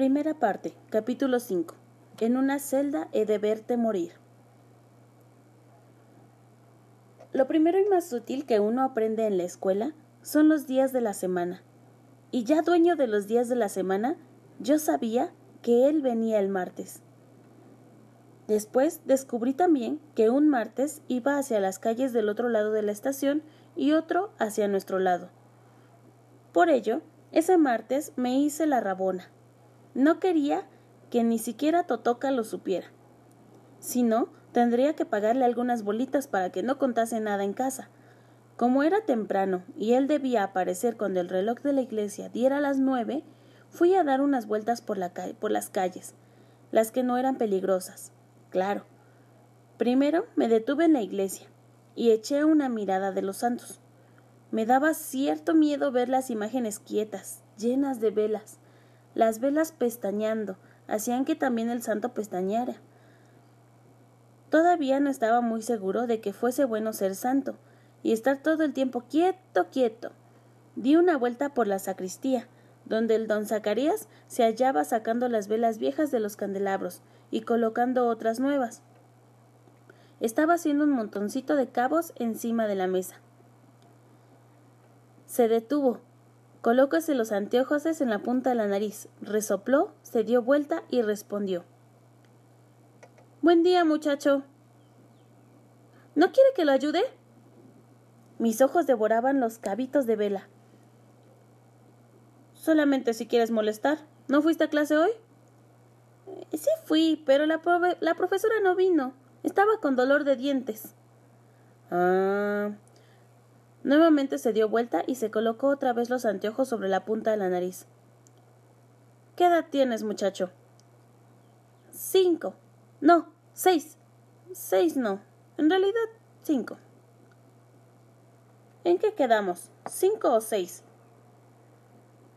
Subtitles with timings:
[0.00, 1.74] Primera parte, capítulo 5.
[2.20, 4.12] En una celda he de verte morir.
[7.34, 9.92] Lo primero y más útil que uno aprende en la escuela
[10.22, 11.62] son los días de la semana.
[12.30, 14.16] Y ya dueño de los días de la semana,
[14.58, 17.02] yo sabía que él venía el martes.
[18.48, 22.92] Después descubrí también que un martes iba hacia las calles del otro lado de la
[22.92, 23.42] estación
[23.76, 25.28] y otro hacia nuestro lado.
[26.52, 29.30] Por ello, ese martes me hice la rabona.
[29.94, 30.66] No quería
[31.10, 32.86] que ni siquiera Totoca lo supiera.
[33.80, 37.88] Si no, tendría que pagarle algunas bolitas para que no contase nada en casa.
[38.56, 42.78] Como era temprano y él debía aparecer cuando el reloj de la iglesia diera las
[42.78, 43.24] nueve,
[43.70, 44.98] fui a dar unas vueltas por,
[45.38, 46.14] por las calles,
[46.70, 48.12] las que no eran peligrosas.
[48.50, 48.84] Claro.
[49.78, 51.46] Primero me detuve en la iglesia
[51.96, 53.80] y eché una mirada de los santos.
[54.50, 58.59] Me daba cierto miedo ver las imágenes quietas, llenas de velas.
[59.14, 60.56] Las velas pestañeando
[60.86, 62.76] hacían que también el santo pestañeara.
[64.50, 67.56] Todavía no estaba muy seguro de que fuese bueno ser santo
[68.02, 70.10] y estar todo el tiempo quieto, quieto.
[70.76, 72.46] Di una vuelta por la sacristía,
[72.84, 78.06] donde el don Zacarías se hallaba sacando las velas viejas de los candelabros y colocando
[78.08, 78.82] otras nuevas.
[80.18, 83.16] Estaba haciendo un montoncito de cabos encima de la mesa.
[85.26, 86.00] Se detuvo.
[86.60, 89.08] Colócase los anteojos en la punta de la nariz.
[89.22, 91.64] Resopló, se dio vuelta y respondió.
[93.40, 94.42] Buen día, muchacho.
[96.14, 97.02] ¿No quiere que lo ayude?
[98.38, 100.48] Mis ojos devoraban los cabitos de vela.
[102.52, 103.98] Solamente si quieres molestar.
[104.28, 105.10] ¿No fuiste a clase hoy?
[106.26, 107.62] Eh, sí fui, pero la,
[108.00, 109.14] la profesora no vino.
[109.42, 110.94] Estaba con dolor de dientes.
[111.90, 112.72] Ah,
[113.82, 117.38] Nuevamente se dio vuelta y se colocó otra vez los anteojos sobre la punta de
[117.38, 117.86] la nariz.
[119.36, 120.50] ¿Qué edad tienes, muchacho?
[121.90, 122.54] Cinco.
[123.00, 123.96] No, seis.
[124.52, 125.20] Seis no.
[125.56, 126.08] En realidad,
[126.42, 126.76] cinco.
[128.84, 129.70] ¿En qué quedamos?
[129.86, 130.82] ¿Cinco o seis?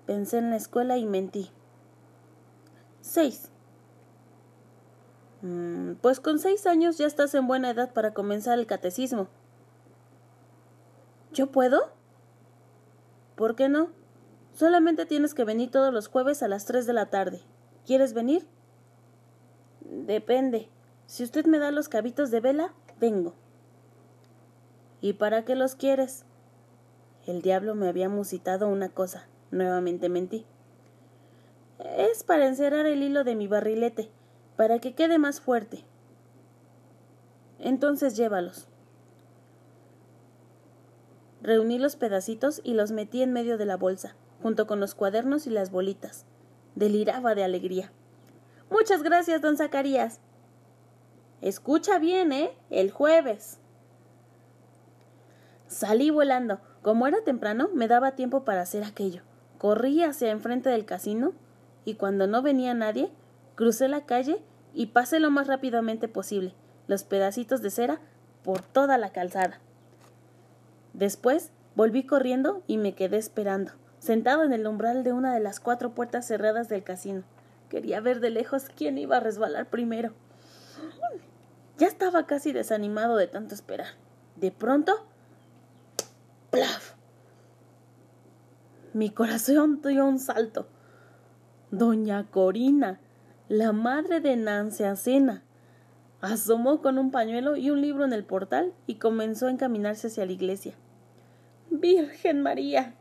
[0.05, 1.49] Pensé en la escuela y mentí.
[3.01, 3.49] Seis.
[5.41, 9.27] Mm, pues con seis años ya estás en buena edad para comenzar el catecismo.
[11.33, 11.91] ¿Yo puedo?
[13.35, 13.89] ¿Por qué no?
[14.53, 17.41] Solamente tienes que venir todos los jueves a las tres de la tarde.
[17.87, 18.45] ¿Quieres venir?
[19.81, 20.69] Depende.
[21.07, 23.33] Si usted me da los cabitos de vela, vengo.
[25.01, 26.23] ¿Y para qué los quieres?
[27.25, 29.27] El diablo me había musitado una cosa.
[29.49, 30.45] Nuevamente mentí.
[31.97, 34.11] Es para encerrar el hilo de mi barrilete,
[34.55, 35.83] para que quede más fuerte.
[37.57, 38.67] Entonces llévalos.
[41.43, 45.45] Reuní los pedacitos y los metí en medio de la bolsa, junto con los cuadernos
[45.45, 46.25] y las bolitas.
[46.75, 47.91] Deliraba de alegría.
[48.71, 50.21] Muchas gracias, don Zacarías.
[51.41, 52.55] Escucha bien, ¿eh?
[52.69, 53.59] El jueves.
[55.67, 56.61] Salí volando.
[56.81, 59.21] Como era temprano, me daba tiempo para hacer aquello.
[59.57, 61.33] Corrí hacia enfrente del casino
[61.83, 63.11] y cuando no venía nadie,
[63.55, 64.41] crucé la calle
[64.73, 66.53] y pasé lo más rápidamente posible,
[66.87, 67.99] los pedacitos de cera,
[68.43, 69.59] por toda la calzada.
[70.93, 75.59] Después volví corriendo y me quedé esperando, sentado en el umbral de una de las
[75.59, 77.23] cuatro puertas cerradas del casino.
[77.69, 80.13] Quería ver de lejos quién iba a resbalar primero.
[81.77, 83.87] Ya estaba casi desanimado de tanto esperar.
[84.35, 84.93] De pronto.
[86.51, 86.93] ¡Plaf!
[88.93, 90.67] Mi corazón dio un salto.
[91.71, 92.99] Doña Corina,
[93.49, 95.41] la madre de Nancy Acena,
[96.23, 100.25] asomó con un pañuelo y un libro en el portal y comenzó a encaminarse hacia
[100.25, 100.73] la iglesia.
[101.69, 102.95] Virgen María.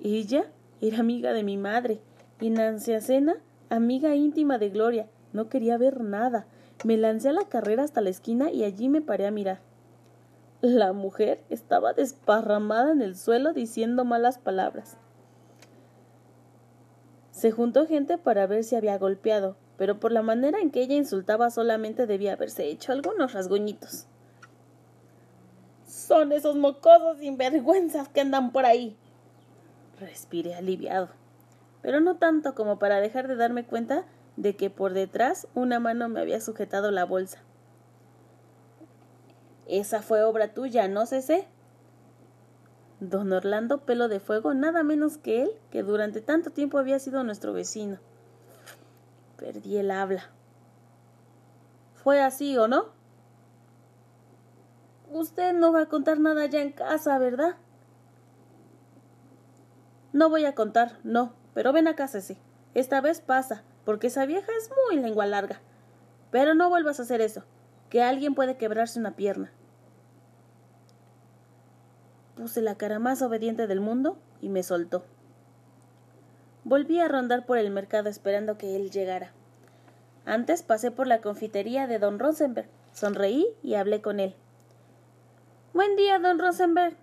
[0.00, 0.46] Ella
[0.80, 2.00] era amiga de mi madre
[2.40, 3.36] y Nancy Acena,
[3.70, 5.08] amiga íntima de Gloria.
[5.32, 6.46] No quería ver nada.
[6.84, 9.60] Me lancé a la carrera hasta la esquina y allí me paré a mirar.
[10.60, 14.96] La mujer estaba desparramada en el suelo diciendo malas palabras.
[17.30, 20.96] Se juntó gente para ver si había golpeado, pero por la manera en que ella
[20.96, 24.06] insultaba solamente debía haberse hecho algunos rasguñitos.
[25.86, 28.96] Son esos mocosos sinvergüenzas que andan por ahí.
[30.00, 31.08] Respiré aliviado,
[31.80, 34.04] pero no tanto como para dejar de darme cuenta
[34.36, 37.38] de que por detrás una mano me había sujetado la bolsa.
[39.66, 41.46] Esa fue obra tuya, ¿no, sé.
[43.00, 47.22] Don Orlando Pelo de Fuego, nada menos que él, que durante tanto tiempo había sido
[47.22, 47.98] nuestro vecino.
[49.38, 50.30] Perdí el habla.
[51.94, 52.86] ¿Fue así o no?
[55.10, 57.56] Usted no va a contar nada ya en casa, ¿verdad?
[60.12, 62.36] No voy a contar, no, pero ven acá, sí.
[62.74, 65.60] Esta vez pasa, porque esa vieja es muy lengua larga.
[66.30, 67.44] Pero no vuelvas a hacer eso,
[67.90, 69.52] que alguien puede quebrarse una pierna.
[72.34, 75.04] Puse la cara más obediente del mundo y me soltó.
[76.68, 79.32] Volví a rondar por el mercado esperando que él llegara.
[80.26, 84.36] Antes pasé por la confitería de don Rosenberg, sonreí y hablé con él.
[85.72, 86.94] Buen día, don Rosenberg.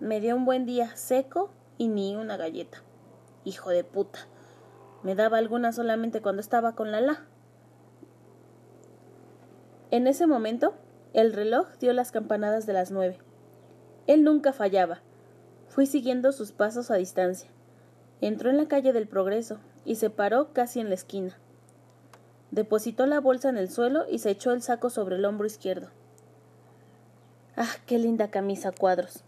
[0.00, 2.82] Me dio un buen día seco y ni una galleta.
[3.44, 4.18] Hijo de puta.
[5.04, 7.24] Me daba alguna solamente cuando estaba con Lala.
[9.92, 10.74] En ese momento,
[11.12, 13.20] el reloj dio las campanadas de las nueve.
[14.08, 15.02] Él nunca fallaba.
[15.68, 17.48] Fui siguiendo sus pasos a distancia.
[18.20, 21.38] Entró en la calle del Progreso y se paró casi en la esquina.
[22.50, 25.88] Depositó la bolsa en el suelo y se echó el saco sobre el hombro izquierdo.
[27.56, 29.24] Ah, qué linda camisa cuadros.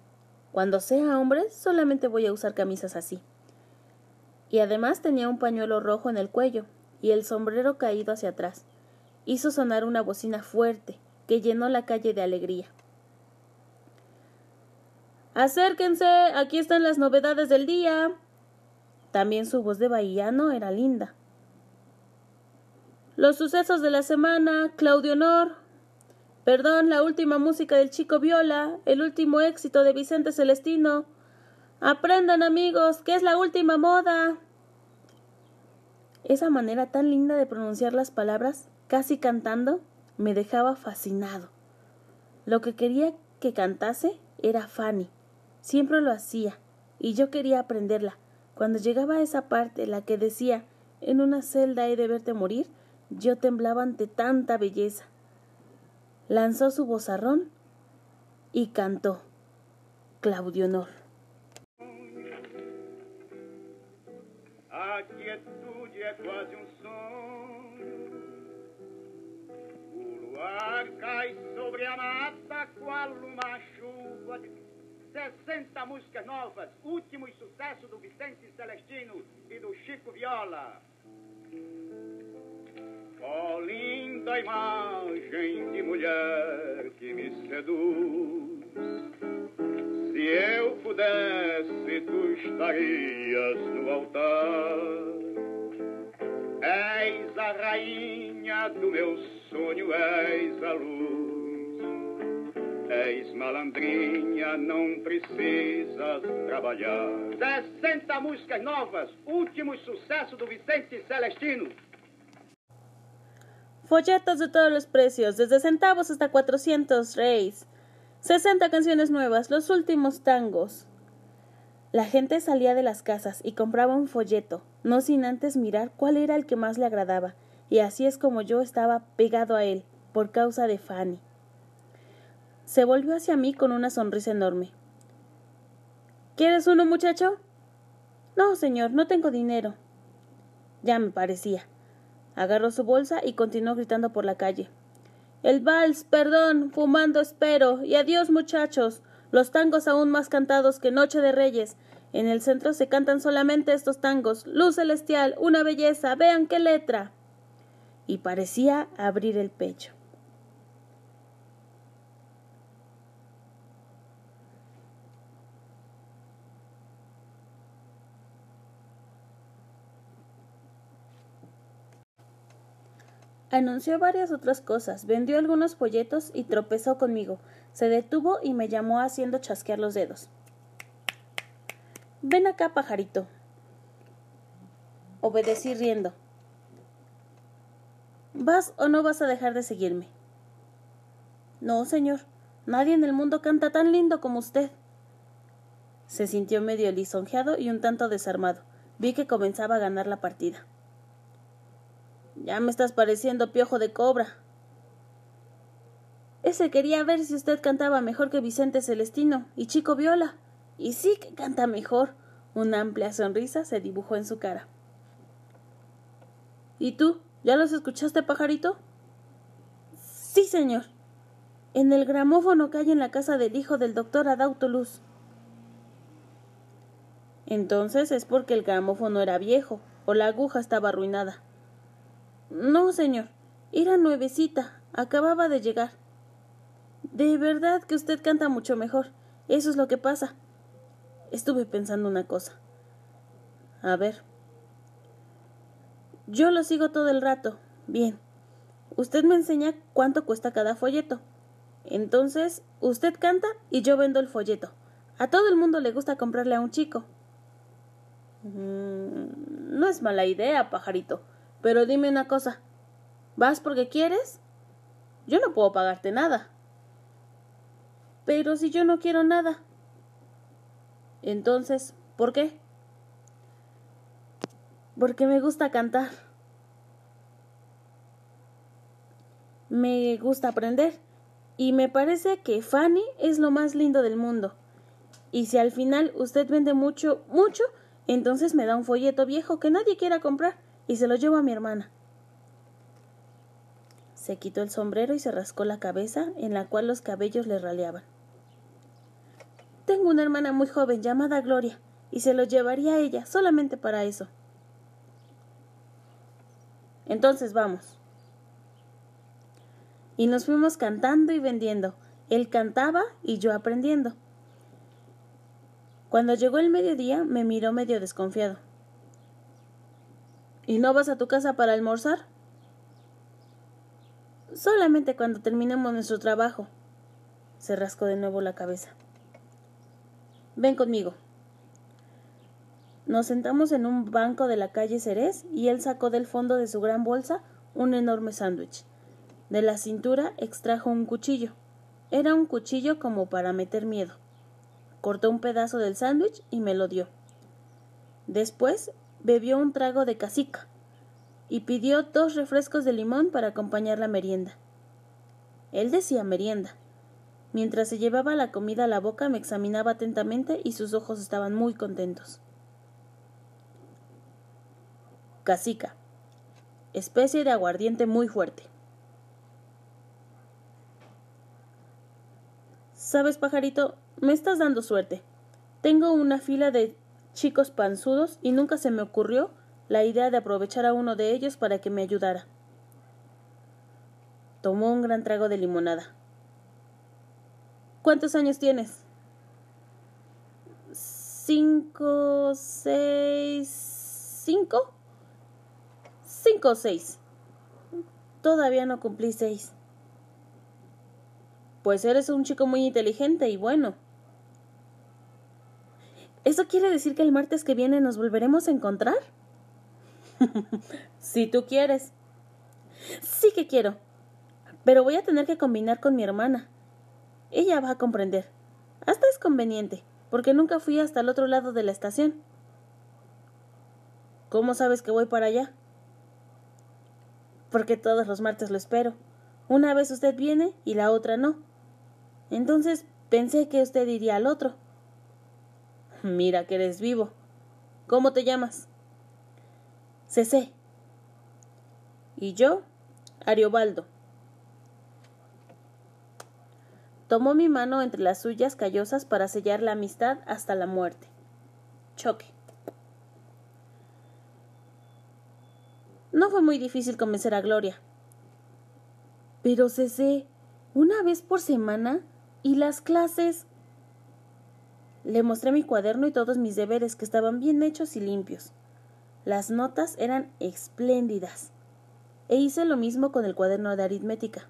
[0.53, 3.21] Cuando sea hombre, solamente voy a usar camisas así
[4.53, 6.67] y además tenía un pañuelo rojo en el cuello
[7.01, 8.67] y el sombrero caído hacia atrás.
[9.25, 12.67] Hizo sonar una bocina fuerte que llenó la calle de alegría.
[15.33, 18.13] Acérquense, aquí están las novedades del día.
[19.13, 21.15] También su voz de bahiano era linda.
[23.15, 25.53] Los sucesos de la semana, Claudio Honor.
[26.45, 31.07] Perdón, la última música del chico Viola, el último éxito de Vicente Celestino,
[31.85, 34.39] Aprendan amigos, que es la última moda.
[36.23, 39.81] Esa manera tan linda de pronunciar las palabras, casi cantando,
[40.17, 41.49] me dejaba fascinado.
[42.47, 45.11] Lo que quería que cantase era Fanny.
[45.61, 46.57] Siempre lo hacía,
[47.01, 48.17] y yo quería aprenderla.
[48.55, 50.65] Cuando llegaba a esa parte, la que decía,
[51.01, 52.67] en una celda he de verte morir,
[53.11, 55.07] yo temblaba ante tanta belleza.
[56.29, 57.51] Lanzó su vozarrón
[58.53, 59.21] y cantó.
[60.21, 60.89] Claudio Honor.
[65.23, 67.53] quietude é quase um sonho.
[71.55, 73.15] Sobre a mata qual
[75.13, 80.81] 60 músicas novas, últimos sucessos do Vicente Celestino e do Chico Viola.
[83.21, 88.63] Ó oh, linda imagem de mulher que me seduz
[90.13, 94.79] se eu pudesse, tu estarias no altar.
[96.63, 99.19] És a rainha do meu
[99.51, 99.93] sonho,
[103.43, 107.09] malandrinha, não precisas trabalhar.
[107.81, 111.69] 60 músicas novas, último sucesso do Vicente Celestino.
[113.85, 117.67] Folletos de todos los precios, desde centavos hasta 400 reis.
[118.21, 120.87] 60 canciones nuevas, los últimos tangos.
[121.91, 126.17] La gente salía de las casas y compraba un folleto, no sin antes mirar cuál
[126.17, 127.35] era el que más le agradaba,
[127.69, 131.19] y así es como yo estaba pegado a él, por causa de Fanny.
[132.73, 134.71] Se volvió hacia mí con una sonrisa enorme.
[136.37, 137.37] ¿Quieres uno, muchacho?
[138.35, 139.75] No, señor, no tengo dinero.
[140.83, 141.67] Ya me parecía.
[142.35, 144.71] Agarró su bolsa y continuó gritando por la calle.
[145.43, 149.03] El vals, perdón, fumando espero, y adiós muchachos.
[149.33, 151.77] Los tangos aún más cantados que Noche de Reyes.
[152.15, 154.47] En el centro se cantan solamente estos tangos.
[154.47, 157.13] Luz celestial, una belleza, vean qué letra.
[158.07, 159.93] Y parecía abrir el pecho.
[173.53, 177.39] Anunció varias otras cosas, vendió algunos folletos y tropezó conmigo.
[177.75, 180.31] Se detuvo y me llamó haciendo chasquear los dedos.
[182.23, 183.27] Ven acá, pajarito.
[185.21, 186.15] Obedecí riendo.
[188.33, 190.09] ¿Vas o no vas a dejar de seguirme?
[191.61, 192.21] No, señor.
[192.65, 194.71] Nadie en el mundo canta tan lindo como usted.
[196.07, 198.63] Se sintió medio lisonjeado y un tanto desarmado.
[198.97, 200.65] Vi que comenzaba a ganar la partida.
[202.45, 204.37] Ya me estás pareciendo piojo de cobra.
[206.43, 210.35] Ese quería ver si usted cantaba mejor que Vicente Celestino y Chico Viola.
[210.77, 212.15] Y sí que canta mejor.
[212.55, 214.67] Una amplia sonrisa se dibujó en su cara.
[216.81, 217.21] ¿Y tú?
[217.45, 218.77] ¿Ya los escuchaste, pajarito?
[220.01, 220.87] Sí, señor.
[221.75, 225.01] En el gramófono que hay en la casa del hijo del doctor Adauto Luz.
[227.47, 231.41] Entonces es porque el gramófono era viejo o la aguja estaba arruinada.
[232.53, 233.29] No, señor.
[233.73, 234.79] Era nuevecita.
[234.93, 235.93] Acababa de llegar.
[237.03, 239.07] De verdad que usted canta mucho mejor.
[239.49, 240.35] Eso es lo que pasa.
[241.31, 242.61] Estuve pensando una cosa.
[243.81, 244.23] A ver.
[246.27, 247.59] Yo lo sigo todo el rato.
[247.87, 248.19] Bien.
[248.97, 251.21] Usted me enseña cuánto cuesta cada folleto.
[251.87, 254.73] Entonces, usted canta y yo vendo el folleto.
[255.17, 257.05] A todo el mundo le gusta comprarle a un chico.
[258.43, 261.23] Mm, no es mala idea, pajarito.
[261.63, 262.61] Pero dime una cosa.
[263.37, 264.41] ¿Vas porque quieres?
[265.27, 266.51] Yo no puedo pagarte nada.
[268.25, 269.61] Pero si yo no quiero nada.
[271.23, 272.59] Entonces, ¿por qué?
[274.99, 276.11] Porque me gusta cantar.
[279.69, 280.99] Me gusta aprender.
[281.57, 284.55] Y me parece que Fanny es lo más lindo del mundo.
[285.31, 287.63] Y si al final usted vende mucho, mucho,
[288.07, 291.43] entonces me da un folleto viejo que nadie quiera comprar y se lo llevo a
[291.43, 291.91] mi hermana.
[294.15, 297.59] Se quitó el sombrero y se rascó la cabeza, en la cual los cabellos le
[297.59, 298.05] raleaban.
[299.85, 304.05] Tengo una hermana muy joven llamada Gloria, y se lo llevaría a ella solamente para
[304.05, 304.29] eso.
[307.07, 307.99] Entonces vamos.
[310.17, 311.95] Y nos fuimos cantando y vendiendo.
[312.31, 314.13] Él cantaba y yo aprendiendo.
[316.11, 318.59] Cuando llegó el mediodía me miró medio desconfiado.
[320.67, 322.21] ¿Y no vas a tu casa para almorzar?
[324.55, 326.69] Solamente cuando terminemos nuestro trabajo.
[327.59, 328.91] Se rascó de nuevo la cabeza.
[330.57, 331.15] Ven conmigo.
[333.07, 336.69] Nos sentamos en un banco de la calle Cerez y él sacó del fondo de
[336.69, 337.43] su gran bolsa
[337.75, 338.85] un enorme sándwich.
[339.51, 341.53] De la cintura extrajo un cuchillo.
[342.11, 344.15] Era un cuchillo como para meter miedo.
[345.01, 347.09] Cortó un pedazo del sándwich y me lo dio.
[348.27, 348.93] Después
[349.23, 350.69] bebió un trago de casica
[351.49, 354.57] y pidió dos refrescos de limón para acompañar la merienda.
[355.71, 356.75] Él decía merienda.
[357.53, 361.55] Mientras se llevaba la comida a la boca me examinaba atentamente y sus ojos estaban
[361.55, 362.41] muy contentos.
[365.45, 365.95] Casica.
[366.95, 368.63] Especie de aguardiente muy fuerte.
[372.95, 375.23] Sabes, pajarito, me estás dando suerte.
[375.83, 376.97] Tengo una fila de
[377.33, 379.51] chicos panzudos y nunca se me ocurrió
[379.89, 382.47] la idea de aprovechar a uno de ellos para que me ayudara.
[384.61, 386.15] Tomó un gran trago de limonada.
[388.03, 389.05] ¿Cuántos años tienes?
[390.93, 393.69] Cinco, seis,
[394.45, 394.93] cinco.
[396.25, 397.19] Cinco o seis.
[398.41, 399.73] Todavía no cumplí seis.
[401.83, 403.95] Pues eres un chico muy inteligente y bueno.
[406.45, 409.17] ¿Eso quiere decir que el martes que viene nos volveremos a encontrar?
[411.21, 412.13] si tú quieres.
[413.21, 413.97] Sí que quiero.
[414.85, 416.69] Pero voy a tener que combinar con mi hermana.
[417.51, 418.49] Ella va a comprender.
[419.07, 422.35] Hasta es conveniente, porque nunca fui hasta el otro lado de la estación.
[424.49, 425.73] ¿Cómo sabes que voy para allá?
[427.71, 429.15] Porque todos los martes lo espero.
[429.69, 431.57] Una vez usted viene y la otra no.
[432.51, 434.75] Entonces pensé que usted iría al otro.
[436.23, 437.31] Mira que eres vivo.
[438.07, 438.89] ¿Cómo te llamas?
[440.29, 440.73] Cecé.
[442.37, 442.83] Y yo,
[443.45, 444.07] Ariobaldo.
[447.29, 451.29] Tomó mi mano entre las suyas callosas para sellar la amistad hasta la muerte.
[452.17, 452.47] Choque.
[456.31, 458.01] No fue muy difícil convencer a Gloria.
[459.63, 460.47] Pero Cecé,
[460.95, 462.21] una vez por semana
[462.63, 463.67] y las clases.
[465.25, 468.73] Le mostré mi cuaderno y todos mis deberes que estaban bien hechos y limpios.
[469.45, 471.71] Las notas eran espléndidas.
[472.49, 474.69] E hice lo mismo con el cuaderno de aritmética.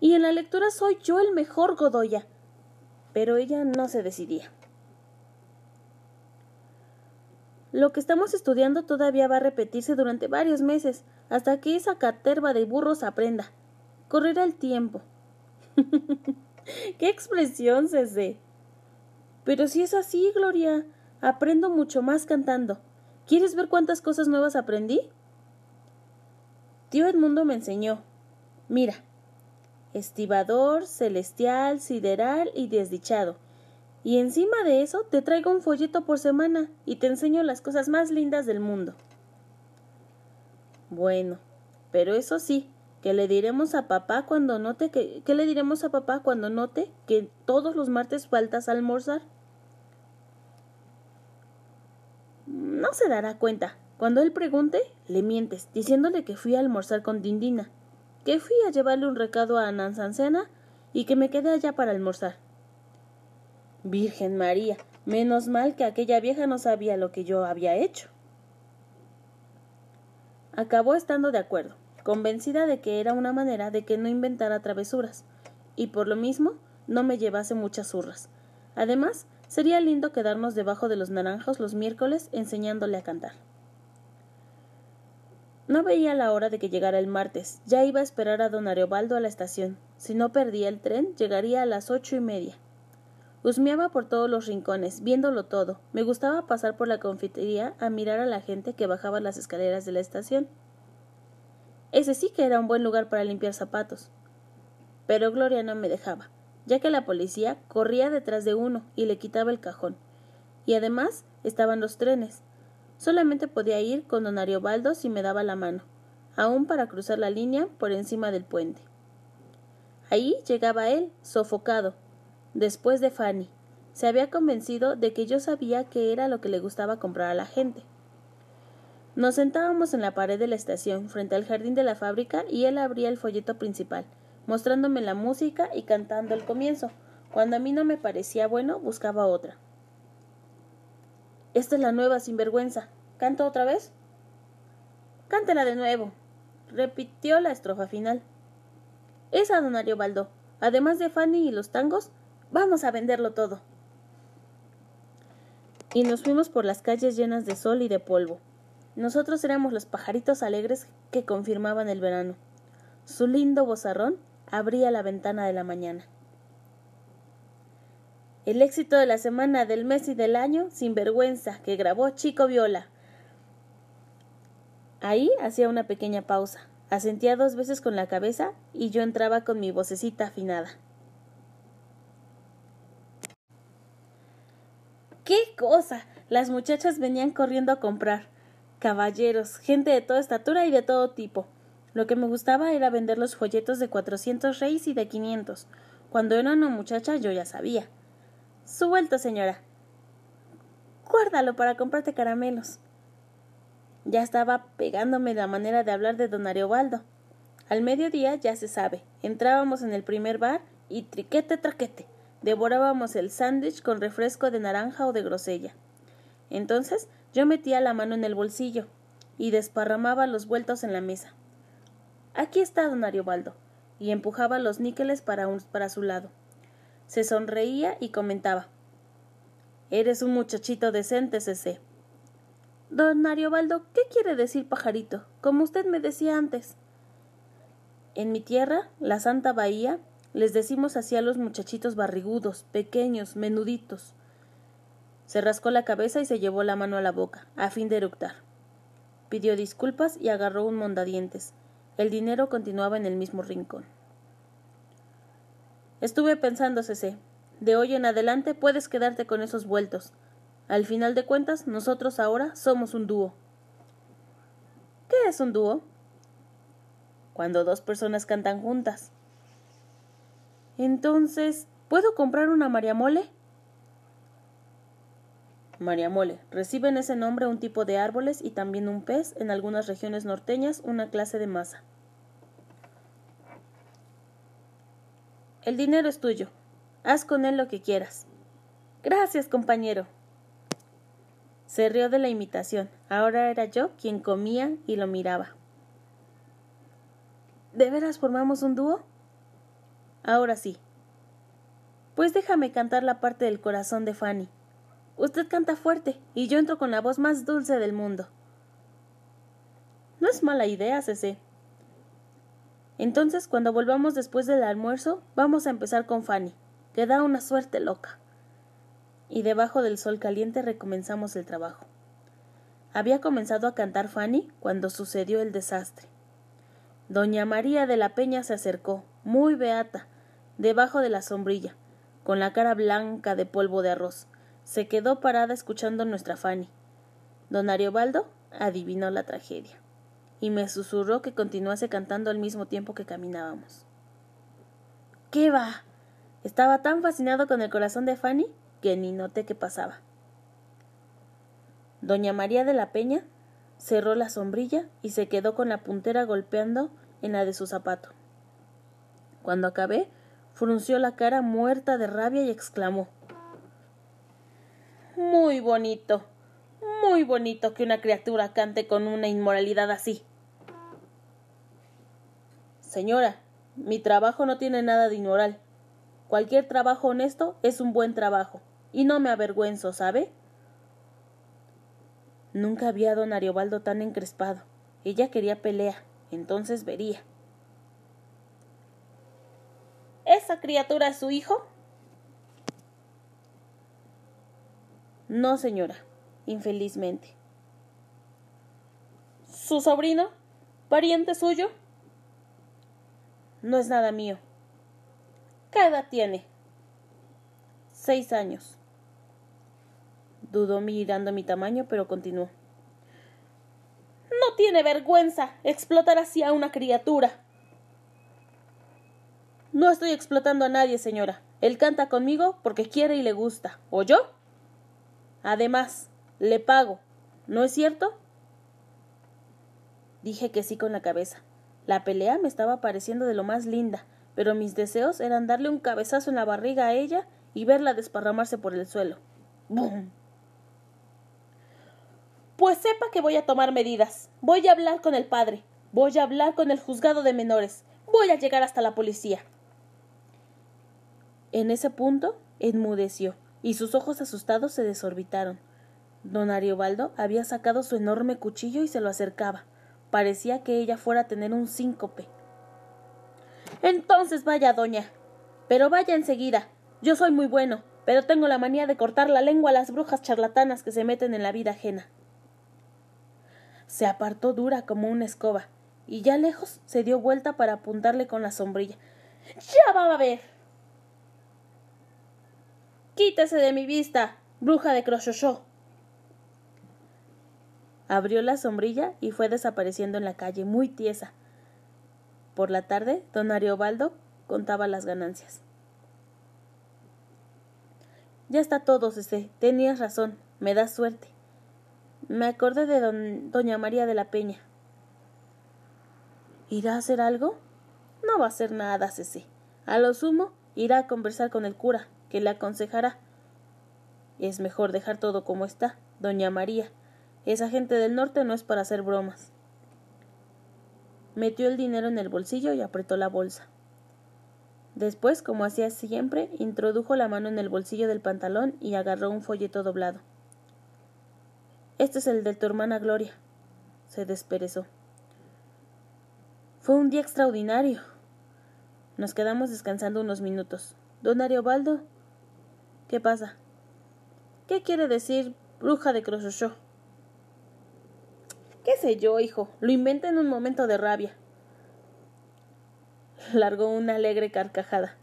[0.00, 2.26] Y en la lectura soy yo el mejor Godoya.
[3.12, 4.50] Pero ella no se decidía.
[7.70, 12.52] Lo que estamos estudiando todavía va a repetirse durante varios meses, hasta que esa caterva
[12.52, 13.50] de burros aprenda.
[14.08, 15.00] Correrá el tiempo.
[16.98, 18.34] ¡Qué expresión, César!
[19.44, 20.84] Pero si es así, Gloria,
[21.20, 22.78] aprendo mucho más cantando.
[23.26, 25.00] ¿Quieres ver cuántas cosas nuevas aprendí?
[26.90, 28.02] Tío Edmundo me enseñó.
[28.68, 28.94] Mira,
[29.94, 33.36] estibador, celestial, sideral y desdichado.
[34.04, 37.88] Y encima de eso te traigo un folleto por semana y te enseño las cosas
[37.88, 38.94] más lindas del mundo.
[40.90, 41.38] Bueno,
[41.92, 42.68] pero eso sí,
[43.02, 46.90] que le diremos a papá cuando note que, ¿qué le diremos a papá cuando note
[47.06, 49.22] que todos los martes faltas a almorzar.
[52.46, 53.76] No se dará cuenta.
[53.98, 57.70] Cuando él pregunte, le mientes, diciéndole que fui a almorzar con Dindina
[58.24, 60.48] que fui a llevarle un recado a Nansancena
[60.92, 62.36] y que me quedé allá para almorzar.
[63.82, 68.08] Virgen María, menos mal que aquella vieja no sabía lo que yo había hecho.
[70.54, 75.24] Acabó estando de acuerdo, convencida de que era una manera de que no inventara travesuras,
[75.76, 76.54] y por lo mismo
[76.86, 78.28] no me llevase muchas zurras.
[78.74, 83.32] Además, sería lindo quedarnos debajo de los naranjos los miércoles enseñándole a cantar.
[85.68, 87.62] No veía la hora de que llegara el martes.
[87.66, 89.78] Ya iba a esperar a don Ariobaldo a la estación.
[89.96, 92.56] Si no perdía el tren, llegaría a las ocho y media.
[93.44, 95.80] Husmeaba por todos los rincones, viéndolo todo.
[95.92, 99.84] Me gustaba pasar por la confitería a mirar a la gente que bajaba las escaleras
[99.84, 100.48] de la estación.
[101.92, 104.10] Ese sí que era un buen lugar para limpiar zapatos.
[105.06, 106.30] Pero Gloria no me dejaba,
[106.66, 109.96] ya que la policía corría detrás de uno y le quitaba el cajón.
[110.64, 112.42] Y además estaban los trenes.
[112.96, 115.82] Solamente podía ir con don Ariobaldo si me daba la mano,
[116.36, 118.80] aún para cruzar la línea por encima del puente.
[120.08, 121.94] Ahí llegaba él, sofocado,
[122.54, 123.50] después de Fanny.
[123.92, 127.34] Se había convencido de que yo sabía qué era lo que le gustaba comprar a
[127.34, 127.82] la gente.
[129.14, 132.64] Nos sentábamos en la pared de la estación, frente al jardín de la fábrica, y
[132.64, 134.06] él abría el folleto principal,
[134.46, 136.90] mostrándome la música y cantando el comienzo.
[137.30, 139.56] Cuando a mí no me parecía bueno, buscaba otra.
[141.52, 142.88] Esta es la nueva sinvergüenza.
[143.18, 143.92] ¿Canto otra vez?
[145.28, 146.12] Cántela de nuevo.
[146.68, 148.22] Repitió la estrofa final.
[149.30, 150.28] Esa, don Ariobaldo.
[150.60, 152.10] Además de Fanny y los tangos,
[152.50, 153.60] vamos a venderlo todo.
[155.92, 158.40] Y nos fuimos por las calles llenas de sol y de polvo.
[158.94, 162.34] Nosotros éramos los pajaritos alegres que confirmaban el verano.
[163.04, 164.18] Su lindo bozarrón
[164.50, 166.04] abría la ventana de la mañana.
[168.44, 172.48] El éxito de la semana, del mes y del año, sin vergüenza, que grabó Chico
[172.48, 172.88] Viola.
[175.00, 179.58] Ahí hacía una pequeña pausa, asentía dos veces con la cabeza y yo entraba con
[179.58, 180.68] mi vocecita afinada.
[185.24, 186.04] ¡Qué cosa!
[186.28, 188.31] Las muchachas venían corriendo a comprar.
[188.82, 191.46] Caballeros, gente de toda estatura y de todo tipo.
[191.94, 195.68] Lo que me gustaba era vender los folletos de cuatrocientos reis y de quinientos.
[196.10, 197.86] Cuando era una muchacha yo ya sabía.
[198.64, 199.60] Suelto, señora.
[201.08, 202.80] Guárdalo para comprarte caramelos.
[204.04, 207.02] Ya estaba pegándome la manera de hablar de don Ariobaldo.
[207.68, 212.08] Al mediodía, ya se sabe, entrábamos en el primer bar y triquete traquete.
[212.42, 215.72] Devorábamos el sándwich con refresco de naranja o de grosella.
[216.50, 218.86] Entonces yo metía la mano en el bolsillo
[219.38, 221.32] y desparramaba los vueltos en la mesa.
[222.34, 223.54] Aquí está don Ariobaldo,
[223.98, 226.30] y empujaba los níqueles para, un, para su lado.
[227.06, 228.68] Se sonreía y comentaba
[229.90, 231.78] Eres un muchachito decente, Cece.
[232.88, 235.26] Don Ariobaldo, ¿qué quiere decir pajarito?
[235.42, 236.76] Como usted me decía antes.
[238.14, 239.98] En mi tierra, la Santa Bahía,
[240.32, 244.14] les decimos así a los muchachitos barrigudos, pequeños, menuditos.
[245.32, 247.96] Se rascó la cabeza y se llevó la mano a la boca, a fin de
[247.96, 248.34] eructar.
[249.30, 251.54] Pidió disculpas y agarró un mondadientes.
[251.96, 253.86] El dinero continuaba en el mismo rincón.
[256.02, 257.16] Estuve pensando, Cece.
[257.60, 260.12] De hoy en adelante puedes quedarte con esos vueltos.
[260.68, 263.32] Al final de cuentas, nosotros ahora somos un dúo.
[265.08, 265.82] ¿Qué es un dúo?
[267.32, 269.12] Cuando dos personas cantan juntas.
[270.76, 273.30] Entonces, ¿puedo comprar una mariamole?
[275.82, 276.38] Mariamole.
[276.50, 280.80] Reciben ese nombre un tipo de árboles y también un pez, en algunas regiones norteñas
[280.84, 281.82] una clase de masa.
[285.64, 286.48] El dinero es tuyo.
[287.04, 288.26] Haz con él lo que quieras.
[289.02, 290.06] Gracias, compañero.
[291.66, 292.90] Se rió de la imitación.
[293.08, 295.50] Ahora era yo quien comía y lo miraba.
[297.72, 299.00] ¿De veras formamos un dúo?
[300.22, 300.76] Ahora sí.
[302.14, 304.48] Pues déjame cantar la parte del corazón de Fanny.
[305.16, 308.28] Usted canta fuerte y yo entro con la voz más dulce del mundo.
[310.20, 311.38] No es mala idea, Cece.
[312.98, 316.54] Entonces, cuando volvamos después del almuerzo, vamos a empezar con Fanny,
[316.94, 318.18] que da una suerte loca.
[319.28, 321.86] Y debajo del sol caliente recomenzamos el trabajo.
[322.92, 326.08] Había comenzado a cantar Fanny cuando sucedió el desastre.
[327.08, 330.06] Doña María de la Peña se acercó, muy beata,
[330.58, 331.74] debajo de la sombrilla,
[332.22, 334.28] con la cara blanca de polvo de arroz.
[334.64, 336.68] Se quedó parada escuchando nuestra Fanny.
[337.50, 339.78] Don Ariobaldo adivinó la tragedia
[340.40, 343.86] y me susurró que continuase cantando al mismo tiempo que caminábamos.
[345.30, 345.84] ¿Qué va?
[346.44, 348.46] Estaba tan fascinado con el corazón de Fanny
[348.80, 350.00] que ni noté qué pasaba.
[352.00, 353.24] Doña María de la Peña
[353.78, 356.90] cerró la sombrilla y se quedó con la puntera golpeando
[357.22, 358.10] en la de su zapato.
[359.42, 360.08] Cuando acabé,
[360.54, 363.08] frunció la cara muerta de rabia y exclamó
[365.16, 366.24] Muy bonito,
[367.02, 370.22] muy bonito que una criatura cante con una inmoralidad así.
[372.80, 373.36] Señora,
[373.76, 375.58] mi trabajo no tiene nada de inmoral.
[376.28, 380.32] Cualquier trabajo honesto es un buen trabajo, y no me avergüenzo, ¿sabe?
[382.54, 384.62] Nunca había a don Ariobaldo tan encrespado.
[385.04, 387.22] Ella quería pelea, entonces vería.
[390.24, 391.66] ¿Esa criatura es su hijo?
[395.32, 395.94] No, señora,
[396.44, 397.34] infelizmente.
[399.50, 400.28] ¿Su sobrino?
[400.90, 401.70] ¿Pariente suyo?
[403.62, 404.36] No es nada mío.
[405.70, 406.44] ¿Qué edad tiene?
[407.92, 408.76] Seis años.
[410.50, 412.50] Dudó mirando mi tamaño, pero continuó.
[414.28, 417.40] No tiene vergüenza explotar así a una criatura.
[419.72, 421.40] No estoy explotando a nadie, señora.
[421.62, 423.80] Él canta conmigo porque quiere y le gusta.
[423.88, 424.41] ¿O yo?
[425.42, 427.00] Además, le pago.
[427.46, 428.14] ¿No es cierto?
[430.22, 431.42] Dije que sí con la cabeza.
[431.86, 435.80] La pelea me estaba pareciendo de lo más linda, pero mis deseos eran darle un
[435.80, 439.18] cabezazo en la barriga a ella y verla desparramarse por el suelo.
[439.68, 440.10] ¡Bum!
[442.56, 444.30] Pues sepa que voy a tomar medidas.
[444.40, 445.64] Voy a hablar con el padre.
[445.90, 447.84] Voy a hablar con el juzgado de menores.
[448.06, 449.40] Voy a llegar hasta la policía.
[451.50, 455.58] En ese punto enmudeció y sus ojos asustados se desorbitaron.
[456.24, 459.64] Don Ariobaldo había sacado su enorme cuchillo y se lo acercaba.
[460.10, 462.28] Parecía que ella fuera a tener un síncope.
[463.82, 465.10] Entonces vaya, doña.
[465.68, 466.68] Pero vaya enseguida.
[467.00, 470.22] Yo soy muy bueno, pero tengo la manía de cortar la lengua a las brujas
[470.22, 472.06] charlatanas que se meten en la vida ajena.
[473.86, 475.66] Se apartó dura como una escoba,
[476.06, 478.96] y ya lejos se dio vuelta para apuntarle con la sombrilla.
[479.56, 480.51] Ya va a ver.
[483.24, 485.62] Quítese de mi vista, bruja de Crochochó.
[488.08, 491.32] Abrió la sombrilla y fue desapareciendo en la calle, muy tiesa.
[492.56, 494.12] Por la tarde, don Ariobaldo
[494.48, 495.60] contaba las ganancias.
[498.48, 499.50] Ya está todo, Cece.
[499.60, 500.36] Tenías razón.
[500.58, 501.28] Me da suerte.
[502.26, 504.58] Me acordé de don, doña María de la Peña.
[506.70, 507.56] ¿Irá a hacer algo?
[508.26, 509.46] No va a hacer nada, Cece.
[509.86, 513.18] A lo sumo, irá a conversar con el cura, que le aconsejará.
[514.38, 516.90] Es mejor dejar todo como está, doña María.
[517.44, 519.52] Esa gente del norte no es para hacer bromas.
[521.34, 523.68] Metió el dinero en el bolsillo y apretó la bolsa.
[524.94, 529.42] Después, como hacía siempre, introdujo la mano en el bolsillo del pantalón y agarró un
[529.42, 530.20] folleto doblado.
[531.98, 533.34] Este es el de tu hermana Gloria.
[534.06, 534.86] Se desperezó.
[536.80, 538.00] Fue un día extraordinario.
[539.18, 540.96] Nos quedamos descansando unos minutos.
[541.20, 542.00] Don Ariobaldo.
[543.12, 543.56] ¿Qué pasa?
[544.66, 546.76] ¿Qué quiere decir bruja de Crochochó?
[548.86, 549.68] ¿Qué sé yo, hijo?
[549.80, 551.34] Lo inventé en un momento de rabia.
[553.52, 555.18] Largó una alegre carcajada.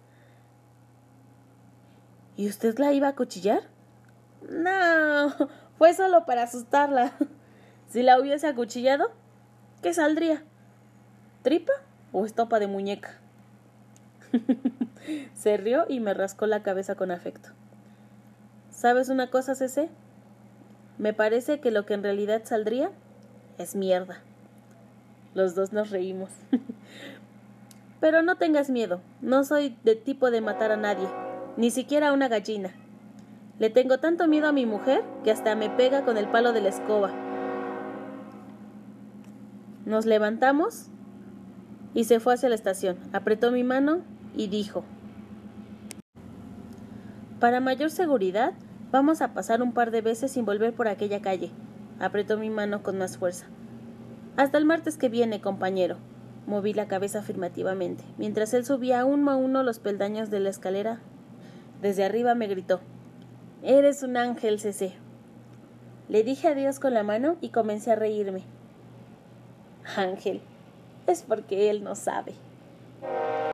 [2.38, 3.64] ¿Y usted la iba a cuchillar?
[4.48, 5.34] No,
[5.80, 7.14] fue solo para asustarla.
[7.88, 9.10] Si la hubiese acuchillado,
[9.82, 10.44] ¿qué saldría?
[11.42, 11.74] ¿Tripa
[12.12, 13.20] o estopa de muñeca?
[15.34, 17.50] Se rió y me rascó la cabeza con afecto.
[18.80, 19.90] ¿Sabes una cosa, Cece?
[20.98, 22.92] Me parece que lo que en realidad saldría
[23.58, 24.22] es mierda.
[25.34, 26.30] Los dos nos reímos.
[28.00, 31.10] Pero no tengas miedo, no soy de tipo de matar a nadie,
[31.58, 32.74] ni siquiera a una gallina.
[33.60, 36.62] Le tengo tanto miedo a mi mujer que hasta me pega con el palo de
[36.62, 37.12] la escoba.
[39.86, 40.86] Nos levantamos
[41.94, 42.98] y se fue hacia la estación.
[43.12, 44.04] Apretó mi mano
[44.38, 44.86] y dijo,
[47.42, 48.54] Para mayor seguridad,
[48.92, 51.52] vamos a pasar un par de veces sin volver por aquella calle.
[52.00, 53.46] Apretó mi mano con más fuerza.
[54.38, 55.98] Hasta el martes que viene, compañero.
[56.48, 58.04] Moví la cabeza afirmativamente.
[58.18, 61.00] Mientras él subía uno a uno los peldaños de la escalera,
[61.82, 62.80] desde arriba me gritó
[63.62, 64.94] Eres un ángel, Cece.
[66.08, 68.44] Le dije adiós con la mano y comencé a reírme.
[69.98, 70.42] Ángel,
[71.08, 72.34] es porque él no sabe.